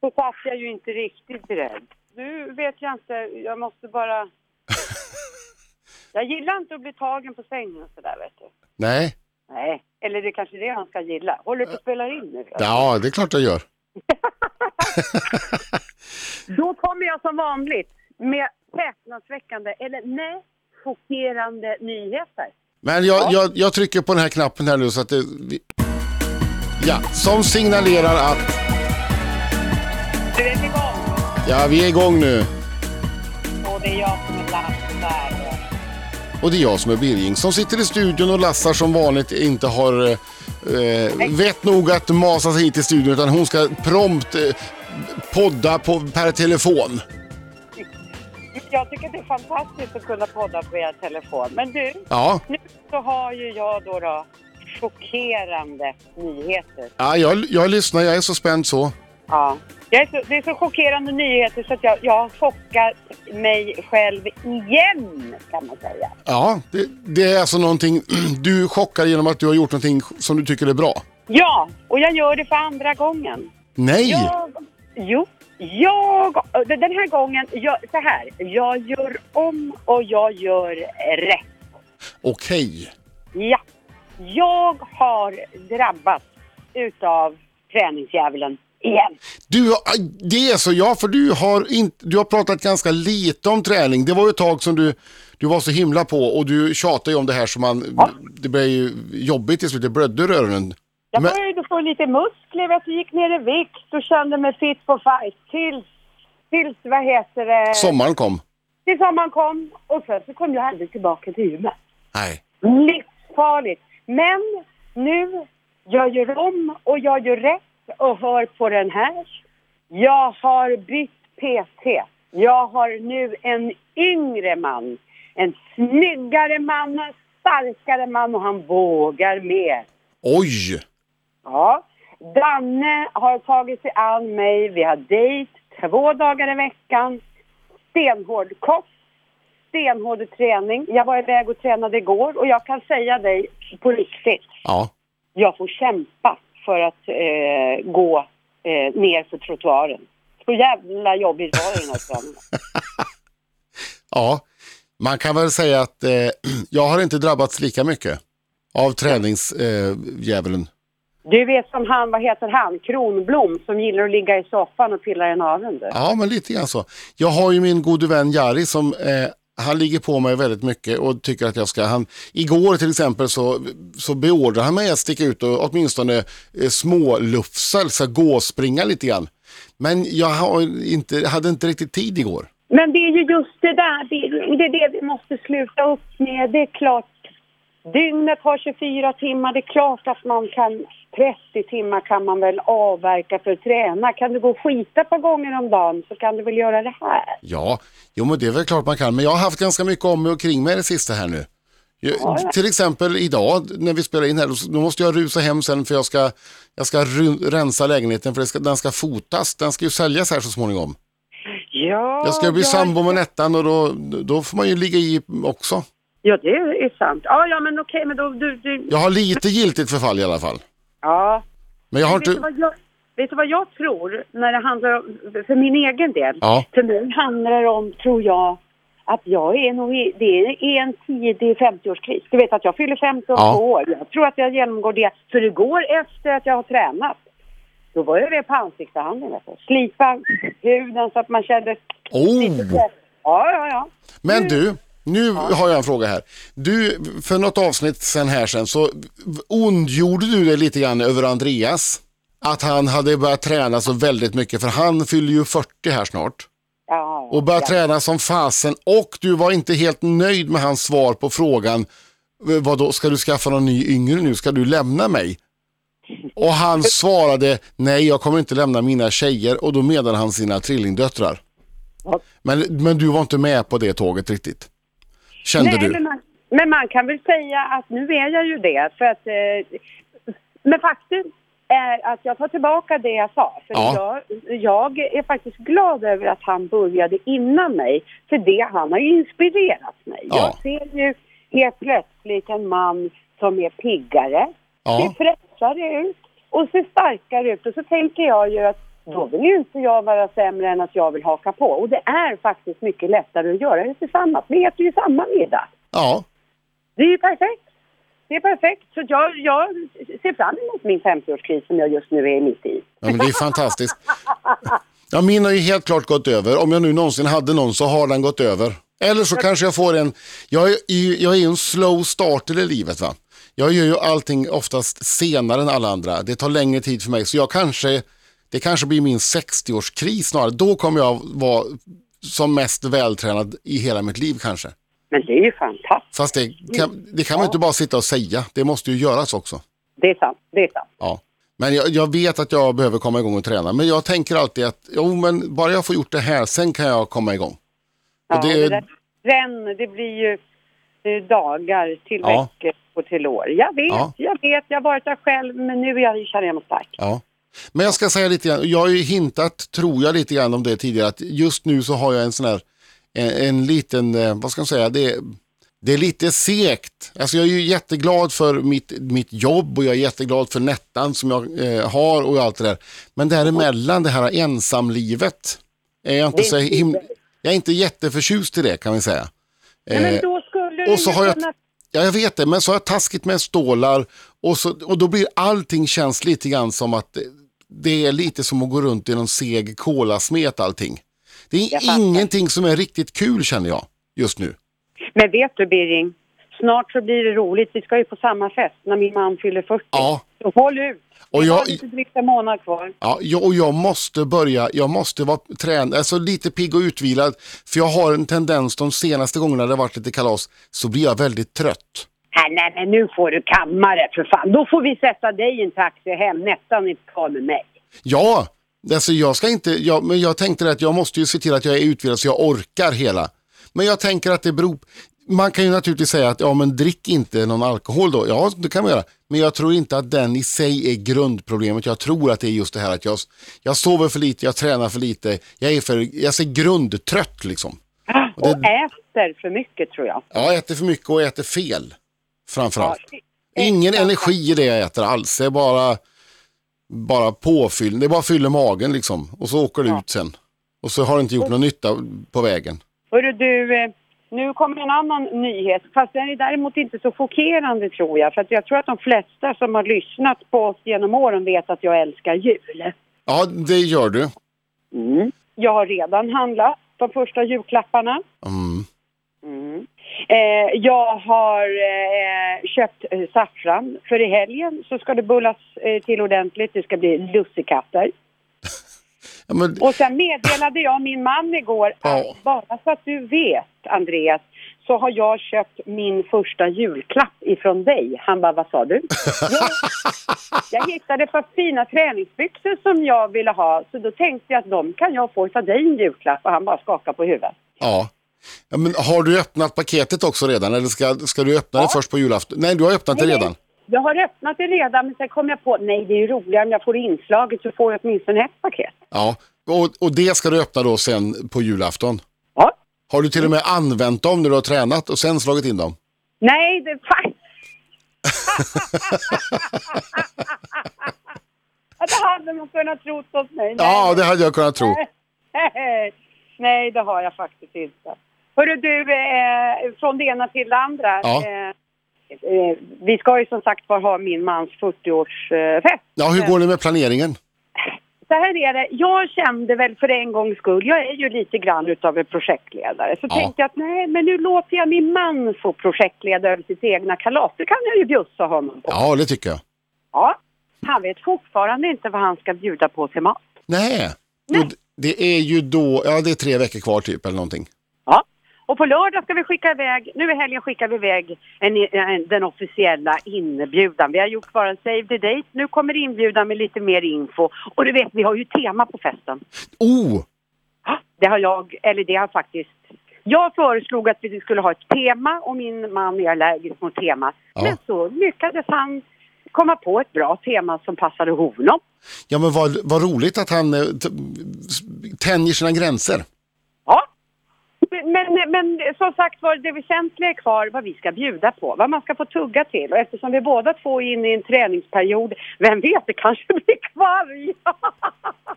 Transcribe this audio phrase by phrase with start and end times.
[0.00, 1.86] så satt jag ju inte riktigt beredd.
[2.14, 3.14] Nu vet jag inte,
[3.44, 4.30] jag måste bara...
[6.12, 8.44] Jag gillar inte att bli tagen på sängen och sådär vet du.
[8.76, 9.16] Nej.
[9.50, 11.40] Nej, eller det är kanske det han ska gilla.
[11.44, 12.44] Håller du på att spela in nu?
[12.58, 13.62] Ja, det är klart jag gör.
[16.56, 20.42] Då kommer jag som vanligt med häpnadsväckande, eller nej,
[20.84, 22.46] chockerande nyheter.
[22.80, 25.22] Men jag, jag, jag trycker på den här knappen här nu så att det...
[26.86, 28.67] Ja, som signalerar att...
[31.48, 32.44] Ja, vi är igång nu.
[33.74, 35.58] och det är jag som är Lasse.
[36.42, 39.32] Och det är jag som är Birging som sitter i studion och Lassar som vanligt
[39.32, 44.34] inte har eh, vett nog att masa sig hit till studion utan hon ska prompt
[44.34, 44.40] eh,
[45.34, 47.00] podda på, per telefon.
[48.70, 51.48] Jag tycker det är fantastiskt att kunna podda via telefon.
[51.52, 52.56] Men du, Ja, nu
[52.90, 54.26] så har ju jag då, då
[54.80, 56.88] chockerande nyheter.
[56.96, 58.92] ja jag, jag lyssnar, jag är så spänd så.
[59.28, 59.56] Ja.
[59.90, 62.96] Jag är så, det är så chockerande nyheter så att jag, jag har chockat
[63.32, 66.10] mig själv igen kan man säga.
[66.24, 68.02] Ja, det, det är alltså någonting
[68.40, 70.94] du chockar genom att du har gjort någonting som du tycker är bra.
[71.26, 73.50] Ja, och jag gör det för andra gången.
[73.74, 74.10] Nej!
[74.10, 74.52] Jag,
[74.96, 75.26] jo,
[75.58, 80.74] jag, den här gången, jag, så här, jag gör om och jag gör
[81.16, 81.46] rätt.
[82.22, 82.92] Okej.
[83.34, 83.60] Ja,
[84.18, 85.36] jag har
[85.68, 86.24] drabbats
[86.74, 87.36] utav
[87.72, 89.18] träningsdjävulen igen.
[89.48, 89.74] Du,
[90.30, 94.04] det är så ja, för du har, inte, du har pratat ganska lite om träning.
[94.04, 94.94] Det var ju ett tag som du,
[95.38, 97.84] du var så himla på och du tjatade ju om det här som man,
[98.40, 100.74] det blev ju jobbigt till slut, det blödde ur öronen.
[101.10, 104.98] Jag började få lite muskler, du, gick ner i vikt och kände mig fit for
[104.98, 105.84] fight tills,
[106.50, 108.40] tills vad heter det, Sommaren kom.
[108.84, 111.74] tills sommaren kom och sen så kom jag aldrig tillbaka till gymmet.
[112.14, 112.42] Nej.
[112.88, 113.82] Livsfarligt.
[114.06, 114.40] Men
[114.94, 115.46] nu,
[115.88, 117.62] jag gör om och jag gör rätt
[117.96, 119.26] och hör på den här.
[119.88, 121.86] Jag har bytt PT.
[122.30, 124.98] Jag har nu en yngre man.
[125.34, 129.84] En snyggare man, en starkare man och han vågar mer.
[130.22, 130.80] Oj!
[131.44, 131.82] Ja.
[132.34, 134.68] Danne har tagit sig an mig.
[134.68, 137.20] Vi har dejt två dagar i veckan.
[137.90, 138.88] Stenhård kost.
[139.68, 140.86] Stenhård träning.
[140.88, 143.46] Jag var iväg och tränade igår och jag kan säga dig
[143.80, 144.46] på riktigt.
[144.64, 144.90] Ja.
[145.34, 146.38] Jag får kämpa
[146.68, 148.18] för att eh, gå
[148.62, 150.00] eh, ner för trottoaren.
[150.44, 152.34] Så jävla jobbigt var det den här.
[154.10, 154.40] Ja.
[154.98, 156.10] Man kan väl säga att eh,
[156.70, 158.20] jag har inte drabbats lika mycket
[158.74, 160.60] av träningsdjävulen.
[160.60, 161.30] Eh.
[161.30, 165.02] Du vet som han, vad heter han, Kronblom som gillar att ligga i soffan och
[165.02, 165.80] pilla i naveln.
[165.94, 166.84] Ja, men lite grann så.
[167.16, 170.98] Jag har ju min gode vän Jari som eh, han ligger på mig väldigt mycket
[170.98, 173.58] och tycker att jag ska, han, igår till exempel så,
[173.96, 176.16] så beordrar han mig att sticka ut och åtminstone
[176.62, 179.28] eh, smålufsa, så gå och springa lite grann.
[179.78, 180.60] Men jag har
[180.92, 182.48] inte, hade inte riktigt tid igår.
[182.70, 184.20] Men det är ju just det där, det,
[184.56, 186.50] det är det vi måste sluta upp med.
[186.50, 187.17] Det är klart,
[187.92, 190.72] dygnet har 24 timmar, det är klart att man kan,
[191.52, 194.12] 30 timmar kan man väl avverka för att träna.
[194.12, 196.94] Kan du gå och skita på gånger om dagen så kan du väl göra det
[197.00, 197.24] här.
[197.40, 197.78] Ja,
[198.14, 199.14] jo men det är väl klart man kan.
[199.16, 201.44] Men jag har haft ganska mycket om mig och kring mig det sista här nu.
[202.00, 202.36] Jag, Ja.
[202.52, 205.94] Till exempel idag när vi spelar in här, då- måste jag rusa hem sen för
[205.94, 206.30] jag ska,
[206.76, 206.98] jag ska
[207.52, 209.54] rensa lägenheten för ska, den ska fotas.
[209.54, 210.94] Den ska ju säljas här så småningom.
[211.70, 214.98] Ja, Jag ska bli ja, sambo med Nettan och då, då får man ju ligga
[214.98, 215.82] i också.
[216.22, 216.48] Ja, det
[216.84, 217.20] är sant.
[217.24, 218.28] Ja, ja men okej, men då...
[218.28, 220.56] Du, du, Jag har lite giltigt förfall i alla fall.
[221.02, 221.42] ja.
[221.90, 222.42] Men jag har Vet du, inte...
[222.42, 222.72] vad jag,
[223.16, 225.04] vet du vad jag tror när det handlar om,
[225.46, 226.38] för min egen del?
[226.40, 226.64] Ja.
[226.74, 228.56] För mig handlar det om, tror jag,
[229.04, 230.24] att jag är nog i, det
[230.60, 232.22] är en tidig 50-årskris.
[232.30, 233.54] Du vet att jag fyller 50 om Ja.
[233.56, 233.84] två år.
[233.98, 235.10] Jag tror att jag genomgår det.
[235.32, 237.16] För det går efter att jag har tränat.
[237.94, 239.30] Då var jag det på ansiktsbehandling.
[239.30, 239.52] vet du.
[239.66, 240.18] Slipa
[240.62, 241.76] huden så att man kände...
[242.10, 242.44] Oh!
[243.22, 243.88] Ja, ja, ja.
[244.22, 244.74] Men du,
[245.12, 246.22] nu har jag en fråga här.
[246.54, 248.90] Du, för något avsnitt sen här sen så
[249.48, 252.00] ondgjorde du dig lite grann över Andreas.
[252.40, 256.46] Att han hade börjat träna så väldigt mycket, för han fyller ju 40 här snart.
[256.86, 257.68] ja Och börjat ja.
[257.68, 258.74] träna som fasen.
[258.86, 261.86] Och du var inte helt nöjd med hans svar på frågan,
[262.44, 264.34] vad då ska du skaffa någon ny yngre nu?
[264.34, 265.38] Ska du lämna mig?
[266.36, 269.64] Och han svarade, nej jag kommer inte lämna mina tjejer.
[269.64, 271.42] Och då menade han sina trillingdöttrar.
[272.04, 272.20] Ja.
[272.42, 274.68] Men, men du var inte med på det tåget riktigt.
[275.52, 275.92] Kände Nej, du?
[275.92, 278.88] Men man, men man kan väl säga att nu är jag ju det.
[278.98, 279.78] För att, eh,
[280.62, 281.24] men faktum
[281.68, 283.62] är att jag tar tillbaka det jag sa.
[283.66, 284.20] För Ja.
[284.48, 288.00] jag, jag är faktiskt glad över att han började innan mig.
[288.28, 290.20] För det, han har ju inspirerat mig.
[290.30, 290.36] Ja.
[290.36, 291.14] Jag ser ju
[291.52, 294.48] helt plötsligt en man som är piggare,
[294.84, 294.98] Ja.
[295.18, 296.16] ser fräschare ut
[296.50, 297.66] och ser starkare ut.
[297.66, 300.90] Och så tänker jag ju att då vill ju inte jag vara sämre än att
[300.96, 301.66] jag vill haka på.
[301.66, 304.44] Och det är faktiskt mycket lättare att göra det tillsammans.
[304.48, 305.68] Vi äter ju samma middag.
[305.90, 306.24] Ja,
[306.96, 307.62] Det är ju perfekt.
[308.28, 308.82] Det är perfekt.
[308.94, 309.68] Så jag, jag
[310.22, 312.80] ser fram emot min 50-årskris som jag just nu är mitt i.
[313.00, 313.96] ja men det är fantastiskt.
[315.12, 316.62] Ja, min har ju helt klart gått över.
[316.62, 318.72] Om jag nu någonsin hade någon så har den gått över.
[319.00, 320.12] Eller så kanske jag får en,
[320.48, 323.14] jag är, ju- jag är ju en slow starter i livet va.
[323.54, 326.22] Jag gör ju allting oftast senare än alla andra.
[326.22, 327.26] Det tar längre tid för mig.
[327.26, 328.02] Så jag kanske,
[328.50, 330.50] det kanske blir min 60-årskris snarare.
[330.50, 331.64] Då kommer jag vara
[332.20, 334.68] som mest vältränad i hela mitt liv kanske.
[335.10, 336.16] Men det är ju fantastiskt.
[336.16, 338.44] Fast det kan, det kan man inte bara sitta och säga.
[338.54, 339.60] Det måste ju göras också.
[339.96, 340.38] Det är sant.
[340.52, 340.88] Det är sant.
[340.98, 341.20] Ja.
[341.56, 343.72] Men jag, jag vet att jag behöver komma igång och träna.
[343.72, 346.86] Men jag tänker alltid att jo, men bara jag får gjort det här, sen kan
[346.86, 347.56] jag komma igång.
[348.28, 348.68] Ja, Och det- det...
[348.68, 348.84] där,
[349.22, 350.32] sen, det blir ju
[351.02, 352.48] eh, dagar till Ja.
[352.60, 353.50] veckor och till år.
[353.50, 354.12] Jag vet, Ja.
[354.16, 354.64] jag vet.
[354.68, 356.88] Jag har varit där själv, men nu är jag, känner jag mig stark.
[356.98, 357.20] Ja.
[357.72, 360.62] Men jag ska säga lite grann, jag har ju hintat, tror jag lite grann om
[360.62, 362.60] det tidigare, att just nu så har jag en sån här,
[363.14, 365.20] en, en liten, eh, vad ska man säga, det, är-
[365.80, 367.12] det är lite segt.
[367.18, 371.14] Alltså jag är ju jätteglad för mitt, mitt jobb och jag är jätteglad för Nettan
[371.14, 372.76] som jag eh, har och allt det där.
[373.14, 375.58] Men däremellan, det här ensamlivet,
[376.06, 377.00] är jag inte så him- inte-
[377.42, 379.28] jag är inte jätteförtjust i det kan vi säga.
[379.90, 381.52] Nej, men Eh, då skulle och så har jag- kunna...
[381.90, 384.06] Ja, jag vet det, men så har jag taskigt med stålar
[384.42, 387.22] och, så, och då blir allting känns lite grann som att det,
[387.68, 391.00] det är lite som att gå runt i någon seg kolasmet allting.
[391.50, 393.86] Det är ingenting som är riktigt kul känner jag
[394.16, 394.54] just nu.
[395.14, 396.14] Men vet du, Birging?
[396.60, 397.70] Snart så blir det roligt.
[397.72, 399.84] Vi ska ju på samma fest när min man fyller 40.
[399.90, 401.02] Ja, Så håll ut.
[401.30, 402.92] Och jag- har lite drygt en månad kvar.
[403.00, 407.34] ja jag, och jag måste börja, jag måste vara tränad, alltså lite pigg och utvilad.
[407.66, 411.18] För jag har en tendens, de senaste gångerna det varit lite kalas, så blir jag
[411.18, 412.06] väldigt trött.
[412.36, 414.52] Nej, nej, men nu får du kamma det för fan.
[414.52, 416.38] Då får vi sätta dig i en taxi hem.
[416.44, 417.62] Nästan inte kvar med mig.
[418.02, 418.46] Ja,
[418.94, 421.64] alltså jag ska inte, jag, men jag tänkte att jag måste ju se till att
[421.64, 423.28] jag är utvilad så jag orkar hela.
[423.72, 424.78] Men jag tänker att det beror,
[425.28, 428.28] man kan ju naturligtvis säga att ja men drick inte någon alkohol då.
[428.28, 429.04] Ja, det kan man göra.
[429.28, 431.86] Men jag tror inte att den i sig är grundproblemet.
[431.86, 433.18] Jag tror att det är just det här att jag,
[433.62, 437.78] jag sover för lite, jag tränar för lite, jag är för, jag är grundtrött liksom.
[438.36, 440.22] Och det- äter för mycket, tror jag.
[440.34, 441.94] Jag äter för mycket och äter fel.
[442.50, 443.00] Framförallt.
[443.10, 443.18] Ja,
[443.62, 445.38] Ingen energi i det jag äter alls.
[445.38, 445.96] Det är bara,
[446.92, 448.00] bara påfyll.
[448.00, 449.28] Det är bara fyller magen liksom.
[449.38, 449.98] Och så åker det Ja.
[449.98, 450.36] ut sen.
[450.82, 451.96] Och så har det inte gjort någon nytta
[452.32, 452.82] på vägen.
[453.10, 453.90] Hörru du, eh,
[454.30, 455.82] nu kommer en annan nyhet.
[455.94, 458.34] Fast den är däremot inte så chockerande tror jag.
[458.34, 461.82] För jag tror att de flesta som har lyssnat på oss genom åren vet att
[461.82, 462.92] jag älskar jul.
[463.24, 464.28] Ja, det gör du.
[464.92, 465.32] Mm.
[465.54, 468.22] Jag har redan handlat de första julklapparna.
[468.46, 468.84] Mm.
[469.42, 469.86] Mm.
[470.28, 473.98] Eh, jag har eh, köpt eh, saffran.
[474.08, 476.70] För i helgen så ska det bullas eh, till ordentligt.
[476.72, 478.10] Det ska bli lussekatter.
[479.48, 482.18] Ja, men, Och sen meddelade jag min man igår Ja.
[482.30, 484.40] att bara så att du vet, Andreas,
[484.86, 488.16] så har jag köpt min första julklapp ifrån dig.
[488.20, 488.94] Han bara, vad sa du?
[489.50, 489.68] jag,
[490.70, 494.92] jag hittade par fina träningsbyxor som jag ville ha, så då tänkte jag att de
[494.92, 496.40] kan jag få av dig en julklapp.
[496.44, 497.52] Och han bara skakade på huvudet.
[497.80, 498.08] ja.
[498.70, 500.74] Ja, men har du öppnat paketet också redan?
[500.74, 501.88] Eller ska, ska du öppna det Ja.
[501.92, 502.58] först på julafton?
[502.60, 503.54] Nej, du har öppnat det Nej, redan.
[503.90, 506.64] Jag har öppnat det redan, men sen kom jag på, nej det är ju roligare
[506.64, 508.94] om jag får inslaget så får jag åtminstone ett paket.
[509.10, 509.36] Ja.
[509.66, 512.20] Och, och det ska du öppna då sen på julafton.
[512.54, 512.72] Ja.
[513.12, 515.76] Har du till och med använt dem när du har tränat och sen slagit in
[515.76, 515.96] dem?
[516.38, 516.98] Nej, det...
[517.08, 517.32] Fan.
[522.00, 523.74] Ja, det hade man kunnat tro hos mig.
[523.74, 524.86] Nej, Ja, det hade jag kunnat tro.
[526.58, 528.14] Nej, det har jag faktiskt inte.
[528.56, 531.20] Hörru du, eh, från det ena till det andra.
[531.22, 531.36] Ja.
[531.46, 531.74] Eh,
[533.00, 536.00] vi ska ju som sagt var ha min mans 40-årsfest.
[536.14, 537.34] Ja, hur går det med planeringen?
[538.28, 541.58] Så här är det, jag kände väl för en gångs skull, jag är ju lite
[541.58, 543.34] grann utav en projektledare, så Ja.
[543.34, 547.16] tänkte jag att nej, men nu låter jag min man få projektleda över sitt egna
[547.16, 547.52] kalas.
[547.56, 548.90] Det kan jag ju bjussa honom på.
[548.90, 549.58] Ja, det tycker jag.
[550.12, 550.38] Ja,
[550.86, 553.42] han vet fortfarande inte vad han ska bjuda på till mat.
[553.66, 554.08] Nej.
[554.48, 554.68] Nej.
[554.96, 557.66] Det är ju då, ja det är tre veckor kvar typ eller någonting.
[558.06, 558.22] Ja.
[558.68, 562.26] Och på lördag ska vi skicka iväg, nu i helgen skickar vi iväg en, en,
[562.26, 564.12] den officiella inbjudan.
[564.12, 567.48] Vi har gjort bara en save the date, nu kommer inbjudan med lite mer info.
[567.74, 569.40] Och du vet, vi har ju tema på festen.
[569.78, 570.24] Oh!
[571.20, 572.70] Det har jag, eller det har faktiskt...
[573.24, 577.32] Jag föreslog att vi skulle ha ett tema och min man är allergisk mot tema.
[577.54, 577.62] Ja.
[577.62, 579.02] Men så lyckades han
[579.52, 581.80] komma på ett bra tema som passade honom.
[582.28, 583.80] Ja men vad, vad roligt att han eh,
[585.20, 586.22] tänjer sina gränser.
[588.12, 591.74] Men, men, men som sagt var, det väsentliga är kvar vad vi ska bjuda på,
[591.78, 592.92] vad man ska få tugga till.
[592.92, 596.92] Och eftersom vi båda två är inne i en träningsperiod, vem vet, det kanske blir
[596.92, 597.52] kvarg.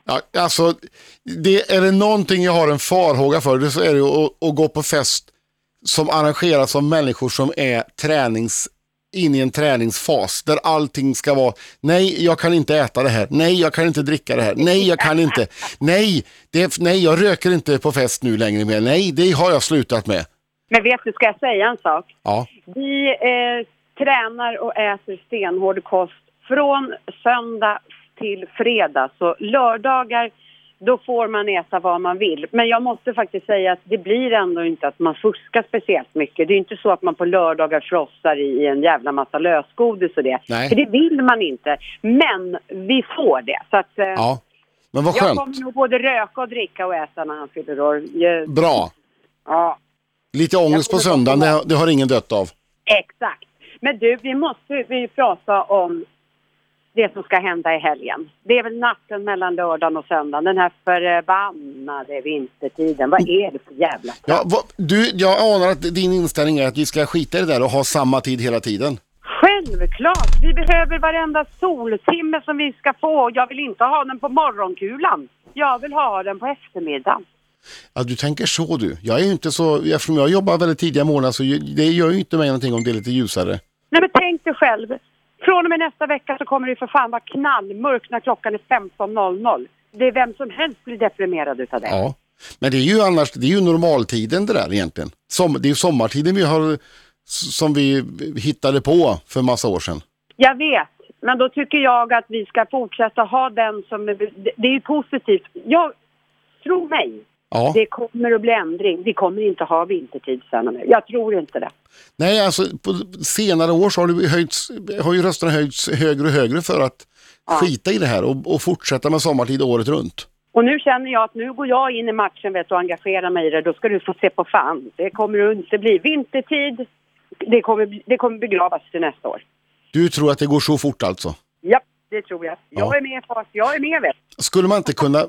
[0.03, 0.73] Ja, alltså,
[1.43, 4.55] det, är det någonting jag har en farhåga för, det så är det att, att
[4.55, 5.29] gå på fest
[5.85, 8.69] som arrangeras av människor som är tränings
[9.13, 13.27] in i en träningsfas där allting ska vara, nej jag kan inte äta det här,
[13.29, 15.47] nej jag kan inte dricka det här, nej jag kan inte,
[15.79, 19.63] nej, det, nej jag röker inte på fest nu längre mer, nej det har jag
[19.63, 20.25] slutat med.
[20.69, 22.05] Men vet du, ska jag säga en sak?
[22.23, 22.47] Ja.
[22.65, 26.13] Vi eh, tränar och äter stenhård kost
[26.47, 27.79] från söndag
[28.19, 29.09] till fredag.
[29.17, 30.31] Så lördagar,
[30.85, 32.45] då får man äta vad man vill.
[32.51, 36.47] Men jag måste faktiskt säga att det blir ändå inte att man fuskar speciellt mycket.
[36.47, 40.23] Det är inte så att man på lördagar frossar i en jävla massa lösgodis och
[40.23, 40.39] det.
[40.49, 40.69] Nej.
[40.69, 41.77] För det vill man inte.
[42.01, 43.59] Men vi får det.
[43.69, 44.39] Så att, eh, Ja,
[44.91, 45.39] men vad jag skönt.
[45.39, 48.47] kommer nog både röka och dricka och äta när han fyller år.
[48.47, 48.89] Bra.
[49.45, 49.77] Ja,
[50.37, 51.57] Lite ångest på Jag söndagen, det, komma.
[51.57, 52.45] har- det har ingen dött av.
[52.85, 53.45] exakt.
[53.81, 56.05] Men du, vi måste vi prata om
[56.93, 58.29] det som ska hända i helgen.
[58.43, 63.09] Det är väl natten mellan lördagen och söndagen, den här förbannade vintertiden.
[63.09, 66.77] Vad är det för jävla Ja, vad, du, jag anar att din inställning är att
[66.77, 68.97] vi ska skita i det där och ha samma tid hela tiden.
[69.21, 70.31] Självklart!
[70.41, 73.31] Vi behöver varenda soltimme som vi ska få.
[73.33, 75.29] Jag vill inte ha den på morgonkulan.
[75.53, 77.25] Jag vill ha den på eftermiddagen.
[77.93, 78.97] Ja, du tänker så du.
[79.01, 81.43] Jag är ju inte så, eftersom jag jobbar väldigt tidiga morgnar så
[81.75, 83.59] det gör ju inte mig någonting om det är lite ljusare.
[83.89, 84.87] Nej men tänk dig själv.
[85.41, 88.59] Från och med nästa vecka så kommer det för fan vara knallmörkt när klockan är
[88.59, 89.67] 15.00.
[89.91, 91.87] Det är vem som helst blir deprimerad utav det.
[91.87, 92.15] Ja.
[92.59, 95.09] Men det är ju annars, det är ju normaltiden det där egentligen.
[95.27, 96.77] Som, det är ju sommartiden vi har,
[97.59, 98.03] som vi
[98.37, 99.99] hittade på för massa år sedan.
[100.35, 100.89] Jag vet,
[101.21, 104.05] men då tycker jag att vi ska fortsätta ha den som...
[104.05, 105.47] Det är ju positivt.
[105.53, 105.91] Jag,
[106.63, 107.71] tro mig, Ja.
[107.75, 109.03] det kommer att bli ändring.
[109.03, 110.83] Vi kommer inte ha vintertid sen och nu.
[110.87, 111.69] Jag tror inte det.
[112.15, 112.93] Nej, alltså på
[113.23, 114.71] senare år så har, det höjts,
[115.03, 117.07] har ju rösterna höjts högre och högre för att
[117.45, 117.53] Ja.
[117.53, 120.27] skita i det här och, och fortsätta med sommartid året runt.
[120.53, 123.47] Och nu känner jag att nu går jag in i matchen vet, och engagerar mig
[123.47, 123.61] i det.
[123.61, 124.91] Då ska du få se på fan.
[124.95, 126.87] Det kommer inte bli vintertid.
[127.39, 129.43] Det kommer, det kommer begravas till nästa år.
[129.93, 131.35] Du tror att det går så fort alltså?
[131.61, 131.79] Ja,
[132.09, 132.57] det tror jag.
[132.69, 132.95] Jag Ja.
[132.97, 134.15] är med fast jag är med vet.
[134.37, 135.19] Skulle man inte kunna,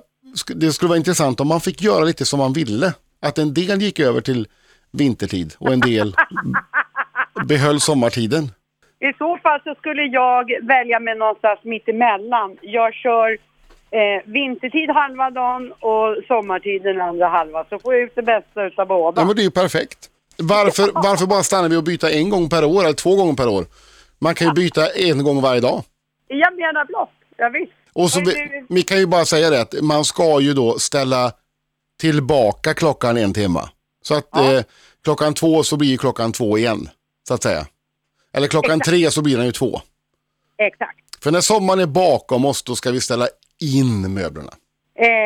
[0.55, 2.95] det skulle vara intressant om man fick göra lite som man ville.
[3.23, 4.49] Att en del gick över till
[4.91, 6.17] vintertid och en del
[7.47, 8.45] behöll sommartiden.
[9.01, 12.57] I så fall så skulle jag välja med någonstans mitt emellan.
[12.61, 13.39] Jag kör
[13.91, 17.65] eh, vintertid halva dagen och sommartid den andra halva.
[17.69, 19.21] Så får jag ut det bästa utav båda.
[19.21, 20.11] Ja, men det är ju perfekt.
[20.39, 23.49] Varför, varför bara stanna vid att byta en gång per år eller två gånger per
[23.49, 23.65] år?
[24.19, 25.83] Man kan ju byta en gång varje dag.
[26.29, 27.11] Jag menar blott.
[27.37, 27.82] Ja, visst.
[27.95, 31.33] Och så, vi, vi kan ju bara säga det att man ska ju då ställa
[32.01, 33.61] tillbaka klockan en timme.
[34.03, 34.53] Så att Ja.
[34.53, 34.63] eh,
[35.05, 36.89] klockan två så blir ju klockan två igen,
[37.29, 37.67] så att säga.
[38.35, 38.89] Eller klockan Exakt.
[38.91, 39.81] tre så blir den ju två.
[40.59, 40.99] Exakt.
[41.23, 43.29] För när sommaren är bakom oss då ska vi ställa
[43.61, 44.53] in möblerna.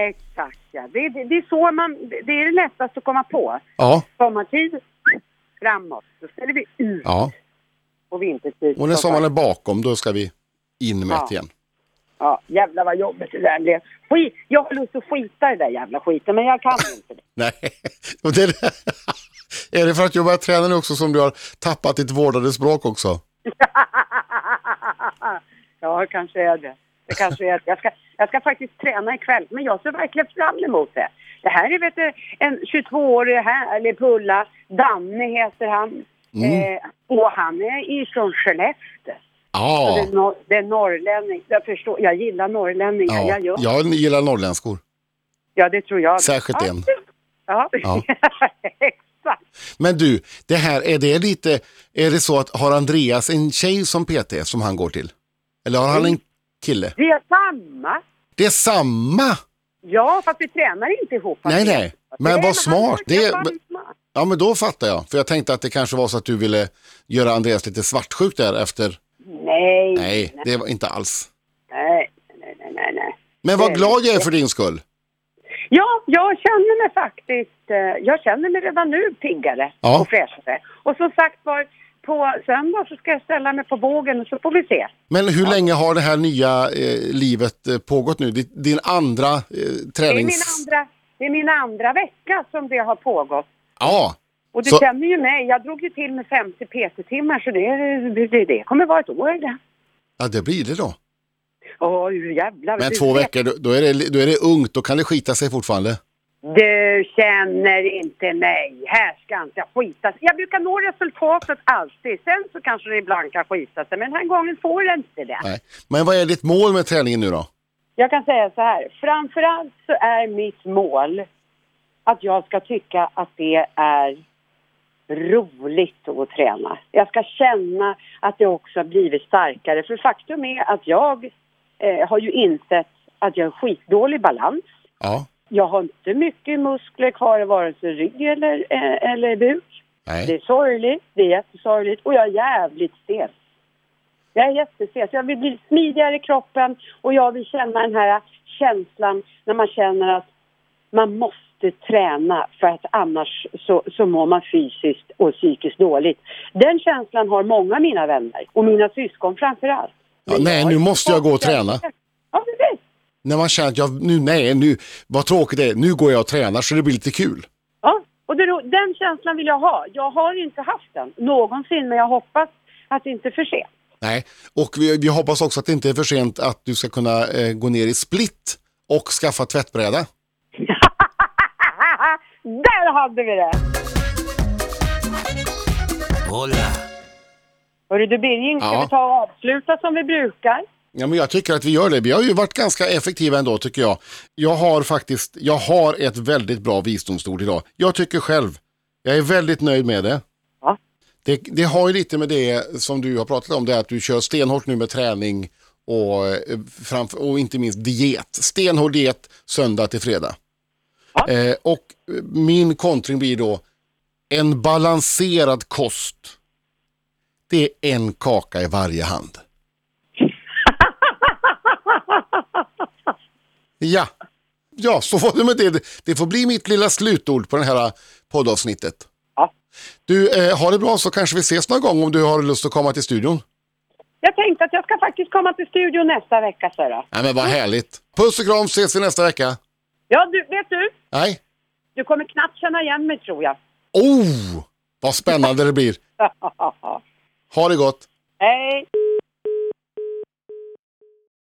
[0.08, 0.88] Exakt, ja.
[0.92, 1.96] Det, det, det är så man...
[2.08, 3.60] Det är det lättaste att komma på.
[3.76, 4.74] Ja, Sommartid,
[5.60, 6.04] framåt.
[6.20, 7.02] Då ställer vi ut.
[7.04, 7.30] ja.
[8.08, 8.76] Och vintertid.
[8.78, 10.30] Och när sommaren är bakom då ska vi
[10.80, 11.28] in med Ja.
[11.30, 11.48] igen.
[12.18, 13.80] Ja, jävlar vad jobbigt det där blev.
[14.10, 14.34] Skit.
[14.48, 17.22] Jag har lust att skita i den där jävla skiten, men jag kan inte det.
[17.34, 17.52] Nej,
[18.22, 21.96] och det är det för att jag börjar träna nu också som du har tappat
[21.96, 23.08] ditt vårdade språk också?
[25.80, 26.74] ja, kanske är det.
[27.06, 27.62] Det kanske är det.
[27.64, 31.08] Jag ska, jag ska faktiskt träna ikväll, men jag ser verkligen fram emot det.
[31.42, 34.46] Det här är vet du, en 22-årig härlig pulla.
[34.68, 36.04] Danne heter han.
[36.34, 36.74] Mm.
[36.74, 39.14] Eh, och han är ifrån Skellefteå.
[39.56, 41.42] Ja, Det, är nor- det är norrlänning.
[41.48, 43.14] Jag förstår, jag gillar norrlänningar.
[43.16, 43.28] ja.
[43.28, 43.56] Jag gör.
[43.60, 44.78] jag gillar norrländskor.
[45.54, 46.22] Ja, det tror jag.
[46.22, 46.66] Särskilt ja.
[46.68, 46.84] en.
[47.48, 48.02] Ja, Ja.
[48.80, 49.42] exakt.
[49.78, 51.60] Men du, det här, är det lite,
[51.92, 55.12] är det så att har Andreas en tjej som PT som han går till?
[55.66, 56.18] Eller har han en
[56.64, 56.92] kille?
[56.96, 58.02] Det är samma.
[58.34, 59.38] Det är samma!
[59.82, 61.38] Ja, fast vi tränar inte ihop.
[61.44, 61.94] Nej, nej.
[62.18, 63.00] Men vad smart.
[63.06, 63.42] Det är-.
[64.14, 65.08] Ja men då fattar jag.
[65.08, 66.68] För jag tänkte att det kanske var så att du ville
[67.06, 68.98] göra Andreas lite svartsjuk där efter.
[69.26, 71.28] Nej, Nej, det var inte alls.
[71.70, 73.16] nej, nej, nej, nej, nej.
[73.42, 74.80] Men vad glad jag är för din skull.
[75.68, 77.76] Ja, jag känner mig faktiskt, eh,
[78.08, 80.00] jag känner mig redan nu piggare Ja.
[80.00, 80.58] och fräschare.
[80.82, 81.66] Och som sagt var,
[82.06, 84.86] på söndag så ska jag ställa mig på vågen och så får vi se.
[85.08, 86.50] Men hur länge har det här nya
[86.82, 88.30] eh, livet eh, pågått nu?
[88.30, 90.66] Din, din andra eh, Det är, min tränings...
[90.68, 93.46] andra, det är min andra vecka som det har pågått.
[93.80, 94.14] Ja,
[94.56, 98.26] Och du Så- känner ju mig, jag drog ju till med 50 PT-timmar så det,
[98.26, 99.56] det, det kommer vara ett år det.
[100.18, 100.94] ja det blir det då.
[101.80, 102.78] Åh, jävlar.
[102.78, 105.34] Men två veckor, då, då, är det, då är det ungt, då kan det skita
[105.34, 105.90] sig fortfarande.
[106.40, 108.84] Du känner inte mig.
[108.86, 110.18] Här ska inte jag skita sig.
[110.20, 112.18] Jag brukar nå resultatet alltid.
[112.24, 113.98] Sen så kanske det ibland kan skita sig.
[113.98, 115.40] Men den här gången får det inte det.
[115.44, 115.58] Nej.
[115.88, 117.46] Men vad är ditt mål med träningen nu då?
[117.94, 121.22] Jag kan säga så här, framförallt så är mitt mål
[122.04, 124.16] att jag ska tycka att det är
[125.08, 126.78] roligt att träna.
[126.92, 129.82] Jag ska känna att det också har blivit starkare.
[129.82, 131.30] För faktum är att jag
[131.78, 132.86] eh, har ju insett
[133.18, 134.64] att jag har skitdålig balans.
[134.98, 135.26] Ja.
[135.48, 139.82] Jag har inte mycket muskler kvar i vare sig rygg eller, eh, eller buk.
[140.06, 140.26] Nej.
[140.26, 143.30] Det är sorgligt, det är jättesorgligt och jag är jävligt stel.
[144.32, 148.20] Jag är jättestel, jag vill bli smidigare i kroppen och jag vill känna den här
[148.58, 150.26] känslan när man känner att
[150.90, 156.18] man måste träna för att annars så, så mår man fysiskt och psykiskt dåligt.
[156.52, 159.92] Den känslan har många av mina vänner och mina syskon framför allt.
[160.24, 161.72] Ja, nej, nu måste jag gå och träna.
[162.32, 162.80] Ja, precis.
[163.24, 166.20] När man känner att jag, nu, nej, nu, vad tråkigt det är, nu går jag
[166.20, 167.46] och tränar så det blir lite kul.
[167.82, 169.86] Ja, och det, den känslan vill jag ha.
[169.92, 172.48] Jag har inte haft den någonsin, men jag hoppas
[172.88, 173.70] att det inte är för sent.
[174.00, 176.88] Nej, och vi, vi hoppas också att det inte är för sent att du ska
[176.88, 178.58] kunna eh, gå ner i split
[178.88, 180.06] och skaffa tvättbräda.
[182.46, 183.52] Där hade vi det!
[186.30, 186.72] Hola.
[187.90, 188.80] Hörru du Birging, ska Ja.
[188.82, 190.64] vi ta och avsluta som vi brukar?
[190.92, 192.00] Ja, men jag tycker att vi gör det.
[192.00, 193.98] Vi har ju varit ganska effektiva ändå tycker jag.
[194.34, 197.62] Jag har faktiskt, jag har ett väldigt bra visdomsord idag.
[197.76, 198.58] Jag tycker själv,
[199.02, 200.20] jag är väldigt nöjd med det.
[200.60, 200.78] Ja.
[201.24, 203.88] Det, det har ju lite med det som du har pratat om, det är att
[203.88, 205.48] du kör stenhårt nu med träning
[205.86, 208.28] och, eh, framför, och inte minst diet.
[208.34, 210.36] Stenhård diet söndag till fredag.
[211.14, 211.28] Ja.
[211.28, 211.80] Eh, och
[212.32, 213.60] min kontring blir då
[214.28, 216.16] en balanserad kost.
[217.50, 219.38] Det är en kaka i varje hand.
[223.78, 224.06] Ja,
[224.76, 225.84] ja så var det med det.
[226.04, 227.92] Det får bli mitt lilla slutord på det här
[228.32, 228.94] poddavsnittet.
[229.36, 229.52] Ja.
[230.04, 232.66] Du, eh, ha det bra så kanske vi ses någon gång om du har lust
[232.66, 233.40] att komma till studion.
[234.20, 237.06] Jag tänkte att jag ska faktiskt komma till studion nästa vecka, så då.
[237.10, 238.00] Nej men vad härligt.
[238.16, 239.56] Puss och kram, ses vi nästa vecka.
[240.08, 240.90] Ja, du, vet du?
[241.12, 241.40] Nej.
[241.96, 243.56] Du kommer knappt känna igen mig, tror jag.
[243.92, 244.64] Oh,
[245.00, 245.96] vad spännande det blir.
[247.54, 248.08] Ha det gott.
[248.38, 248.86] Hej!